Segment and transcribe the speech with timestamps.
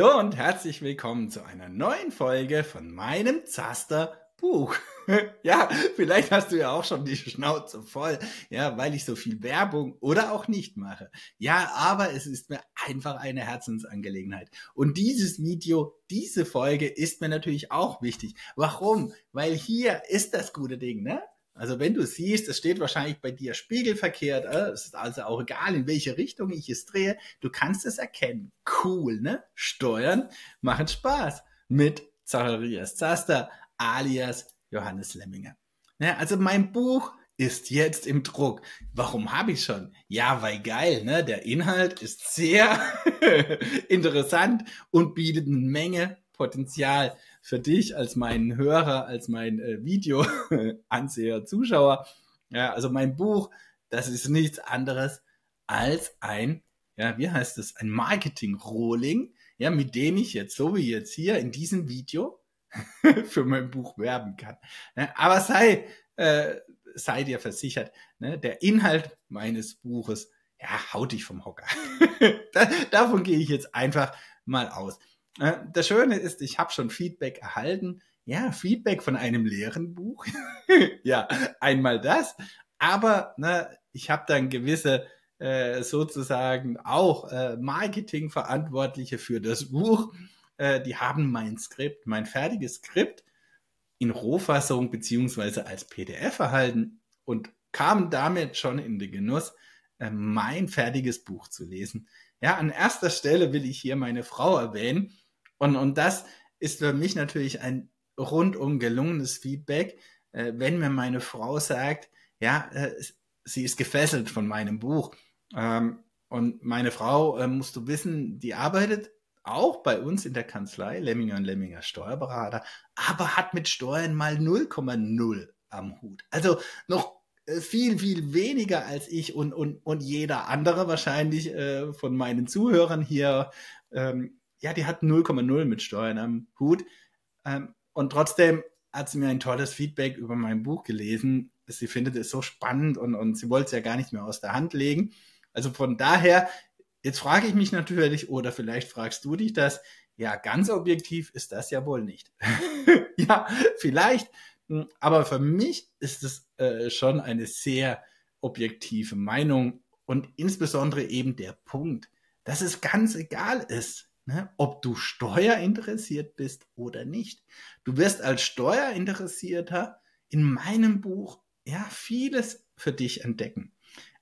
[0.00, 4.74] Hallo und herzlich willkommen zu einer neuen Folge von meinem Zaster Buch.
[5.42, 9.42] ja, vielleicht hast du ja auch schon die Schnauze voll, ja, weil ich so viel
[9.42, 11.10] Werbung oder auch nicht mache.
[11.36, 14.48] Ja, aber es ist mir einfach eine Herzensangelegenheit.
[14.72, 18.36] Und dieses Video, diese Folge ist mir natürlich auch wichtig.
[18.56, 19.12] Warum?
[19.32, 21.22] Weil hier ist das gute Ding, ne?
[21.60, 25.42] Also wenn du siehst, es steht wahrscheinlich bei dir spiegelverkehrt, äh, es ist also auch
[25.42, 28.50] egal, in welche Richtung ich es drehe, du kannst es erkennen.
[28.82, 29.44] Cool, ne?
[29.54, 30.30] Steuern
[30.62, 35.54] machen Spaß mit Zacharias Zaster alias Johannes Lemminger.
[35.98, 38.62] Ja, also mein Buch ist jetzt im Druck.
[38.94, 39.94] Warum habe ich schon?
[40.08, 41.22] Ja, weil geil, ne?
[41.22, 42.80] Der Inhalt ist sehr
[43.90, 51.44] interessant und bietet eine Menge Potenzial für dich als mein Hörer, als mein äh, Videoanseher,
[51.46, 52.06] Zuschauer.
[52.50, 53.50] Ja, also mein Buch,
[53.88, 55.22] das ist nichts anderes
[55.66, 56.62] als ein,
[56.96, 61.38] ja, wie heißt es, ein Marketing-Rolling, ja, mit dem ich jetzt, so wie jetzt hier
[61.38, 62.40] in diesem Video,
[63.26, 64.56] für mein Buch werben kann.
[64.96, 66.56] Ja, aber sei, äh,
[66.94, 71.66] sei dir versichert, ne, der Inhalt meines Buches, ja, haut dich vom Hocker.
[72.52, 74.98] da, davon gehe ich jetzt einfach mal aus.
[75.38, 78.02] Äh, das Schöne ist, ich habe schon Feedback erhalten.
[78.24, 80.26] Ja, Feedback von einem leeren Buch.
[81.02, 81.28] ja,
[81.60, 82.36] einmal das.
[82.78, 85.06] Aber ne, ich habe dann gewisse
[85.38, 90.12] äh, sozusagen auch äh, Marketingverantwortliche für das Buch.
[90.58, 93.24] Äh, die haben mein Skript, mein fertiges Skript
[93.98, 99.52] in Rohfassung beziehungsweise als PDF erhalten und kamen damit schon in den Genuss,
[99.98, 102.08] äh, mein fertiges Buch zu lesen.
[102.42, 105.12] Ja, an erster Stelle will ich hier meine Frau erwähnen,
[105.60, 106.24] und, und das
[106.58, 109.98] ist für mich natürlich ein rundum gelungenes Feedback,
[110.32, 112.94] äh, wenn mir meine Frau sagt, ja, äh,
[113.44, 115.14] sie ist gefesselt von meinem Buch.
[115.54, 119.10] Ähm, und meine Frau, äh, musst du wissen, die arbeitet
[119.42, 124.36] auch bei uns in der Kanzlei, Lemminger und Lemminger Steuerberater, aber hat mit Steuern mal
[124.36, 126.24] 0,0 am Hut.
[126.30, 131.92] Also noch äh, viel, viel weniger als ich und, und, und jeder andere wahrscheinlich äh,
[131.92, 133.50] von meinen Zuhörern hier
[133.92, 136.84] ähm, ja, die hat 0,0 mit Steuern am Hut.
[137.44, 138.62] Ähm, und trotzdem
[138.92, 141.52] hat sie mir ein tolles Feedback über mein Buch gelesen.
[141.66, 144.40] Sie findet es so spannend und, und sie wollte es ja gar nicht mehr aus
[144.40, 145.12] der Hand legen.
[145.52, 146.48] Also von daher,
[147.02, 149.80] jetzt frage ich mich natürlich, oder vielleicht fragst du dich das,
[150.16, 152.32] ja, ganz objektiv ist das ja wohl nicht.
[153.16, 153.46] ja,
[153.78, 154.30] vielleicht,
[154.68, 158.02] hm, aber für mich ist es äh, schon eine sehr
[158.40, 162.10] objektive Meinung und insbesondere eben der Punkt,
[162.44, 167.44] dass es ganz egal ist, ne, ob du steuerinteressiert bist oder nicht.
[167.84, 173.72] Du wirst als Steuerinteressierter in meinem Buch ja vieles für dich entdecken.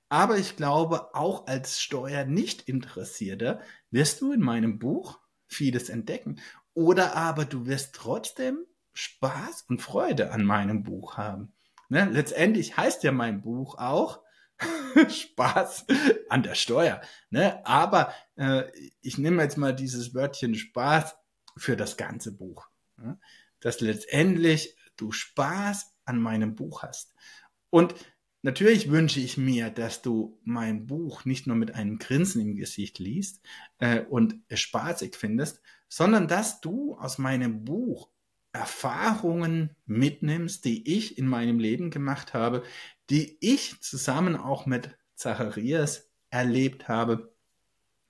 [0.09, 3.61] Aber ich glaube, auch als Steuernichtinteressierter
[3.91, 6.41] wirst du in meinem Buch vieles entdecken.
[6.73, 11.53] Oder aber du wirst trotzdem Spaß und Freude an meinem Buch haben.
[11.89, 12.09] Ne?
[12.11, 14.23] Letztendlich heißt ja mein Buch auch
[15.09, 15.87] Spaß
[16.29, 17.01] an der Steuer.
[17.31, 17.65] Ne?
[17.67, 18.65] Aber äh,
[19.01, 21.17] ich nehme jetzt mal dieses Wörtchen Spaß
[21.57, 22.69] für das ganze Buch.
[22.97, 23.19] Ne?
[23.61, 27.15] Dass letztendlich du Spaß an meinem Buch hast.
[27.71, 27.95] Und
[28.43, 32.99] natürlich wünsche ich mir, dass du mein Buch nicht nur mit einem Grinsen im Gesicht
[32.99, 33.41] liest
[33.79, 38.11] äh, und es spaßig findest, sondern dass du aus meinem Buch
[38.53, 42.63] Erfahrungen mitnimmst, die ich in meinem Leben gemacht habe,
[43.11, 47.35] die ich zusammen auch mit Zacharias erlebt habe.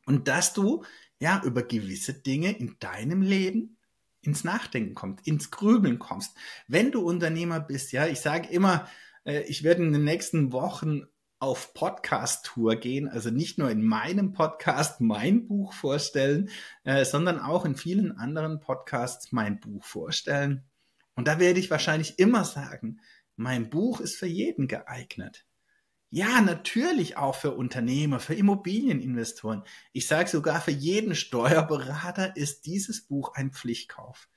[0.06, 0.84] Und dass du
[1.20, 3.78] ja über gewisse Dinge in deinem Leben
[4.20, 6.36] ins Nachdenken kommst, ins Grübeln kommst.
[6.66, 8.88] Wenn du Unternehmer bist, ja, ich sage immer,
[9.24, 11.06] äh, ich werde in den nächsten Wochen
[11.40, 16.50] auf Podcast-Tour gehen, also nicht nur in meinem Podcast mein Buch vorstellen,
[16.82, 20.64] äh, sondern auch in vielen anderen Podcasts mein Buch vorstellen.
[21.14, 23.00] Und da werde ich wahrscheinlich immer sagen,
[23.38, 25.46] mein Buch ist für jeden geeignet.
[26.10, 29.62] Ja, natürlich auch für Unternehmer, für Immobilieninvestoren.
[29.92, 34.28] Ich sage sogar für jeden Steuerberater ist dieses Buch ein Pflichtkauf.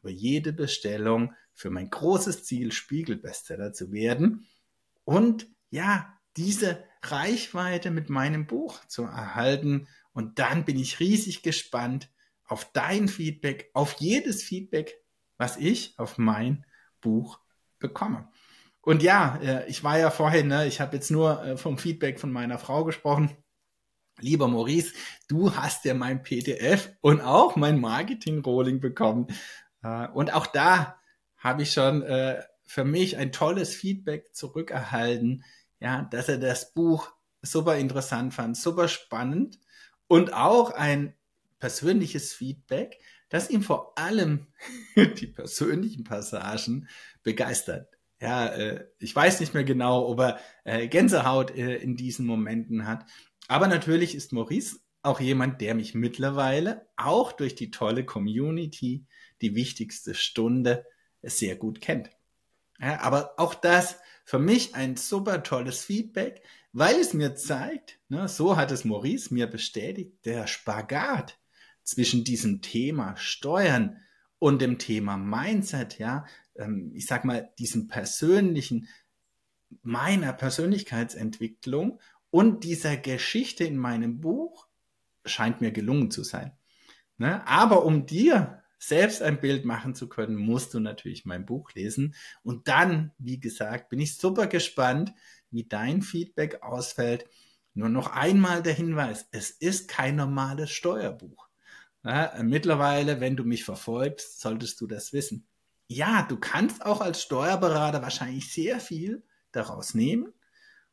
[0.00, 4.46] über jede Bestellung für mein großes Ziel, Spiegelbestseller zu werden
[5.04, 9.88] und ja, diese Reichweite mit meinem Buch zu erhalten.
[10.12, 12.08] Und dann bin ich riesig gespannt
[12.46, 15.02] auf dein Feedback, auf jedes Feedback,
[15.36, 16.64] was ich auf mein
[17.00, 17.40] Buch
[17.80, 18.28] bekomme.
[18.82, 22.20] Und ja, äh, ich war ja vorhin, ne, ich habe jetzt nur äh, vom Feedback
[22.20, 23.36] von meiner Frau gesprochen.
[24.20, 24.94] Lieber Maurice,
[25.26, 29.26] du hast ja mein PDF und auch mein Marketing-Rolling bekommen.
[29.82, 31.00] Äh, und auch da
[31.36, 32.02] habe ich schon
[32.64, 35.44] für mich ein tolles Feedback zurückerhalten,
[35.84, 39.58] ja, dass er das Buch super interessant fand, super spannend
[40.06, 41.14] und auch ein
[41.58, 42.98] persönliches Feedback,
[43.28, 44.46] das ihm vor allem
[44.96, 46.88] die persönlichen Passagen
[47.22, 47.90] begeistert.
[48.18, 52.86] Ja, äh, ich weiß nicht mehr genau, ob er äh, Gänsehaut äh, in diesen Momenten
[52.86, 53.04] hat.
[53.48, 59.04] Aber natürlich ist Maurice auch jemand, der mich mittlerweile auch durch die tolle Community,
[59.42, 60.86] die wichtigste Stunde,
[61.20, 62.08] sehr gut kennt.
[62.80, 66.42] Ja, aber auch das für mich ein super tolles Feedback,
[66.72, 71.38] weil es mir zeigt, ne, so hat es Maurice mir bestätigt, der Spagat
[71.82, 73.98] zwischen diesem Thema Steuern
[74.38, 76.24] und dem Thema Mindset, ja,
[76.56, 78.88] ähm, ich sag mal, diesem persönlichen,
[79.82, 82.00] meiner Persönlichkeitsentwicklung
[82.30, 84.66] und dieser Geschichte in meinem Buch
[85.24, 86.52] scheint mir gelungen zu sein.
[87.18, 87.46] Ne?
[87.46, 92.14] Aber um dir selbst ein Bild machen zu können, musst du natürlich mein Buch lesen.
[92.42, 95.12] Und dann, wie gesagt, bin ich super gespannt,
[95.50, 97.26] wie dein Feedback ausfällt.
[97.74, 101.48] Nur noch einmal der Hinweis, es ist kein normales Steuerbuch.
[102.04, 105.46] Ja, mittlerweile, wenn du mich verfolgst, solltest du das wissen.
[105.86, 109.22] Ja, du kannst auch als Steuerberater wahrscheinlich sehr viel
[109.52, 110.32] daraus nehmen.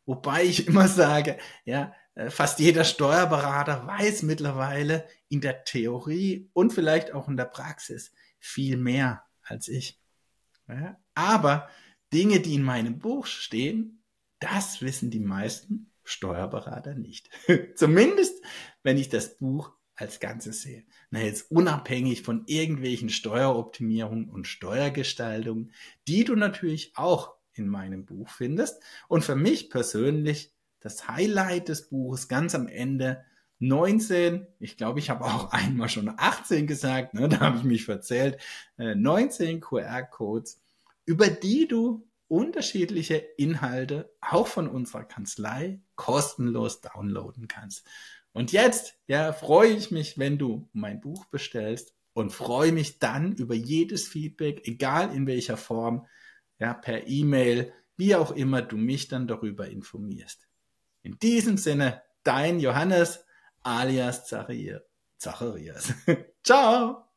[0.05, 1.93] Wobei ich immer sage, ja,
[2.29, 8.77] fast jeder Steuerberater weiß mittlerweile in der Theorie und vielleicht auch in der Praxis viel
[8.77, 9.99] mehr als ich.
[11.15, 11.69] Aber
[12.13, 14.03] Dinge, die in meinem Buch stehen,
[14.39, 17.29] das wissen die meisten Steuerberater nicht.
[17.75, 18.43] Zumindest,
[18.83, 20.83] wenn ich das Buch als Ganzes sehe.
[21.11, 25.71] Na, jetzt unabhängig von irgendwelchen Steueroptimierungen und Steuergestaltungen,
[26.07, 28.81] die du natürlich auch in meinem Buch findest.
[29.07, 33.23] Und für mich persönlich das Highlight des Buches ganz am Ende
[33.59, 37.85] 19, ich glaube, ich habe auch einmal schon 18 gesagt, ne, da habe ich mich
[37.85, 38.37] verzählt,
[38.77, 40.61] 19 äh, QR-Codes,
[41.05, 47.85] über die du unterschiedliche Inhalte auch von unserer Kanzlei kostenlos downloaden kannst.
[48.33, 53.33] Und jetzt, ja, freue ich mich, wenn du mein Buch bestellst und freue mich dann
[53.33, 56.07] über jedes Feedback, egal in welcher Form,
[56.57, 60.47] ja, per E-Mail, wie auch immer du mich dann darüber informierst.
[61.03, 63.25] In diesem Sinne, dein Johannes
[63.63, 64.27] alias
[65.17, 65.93] Zacharias.
[66.43, 67.10] Ciao.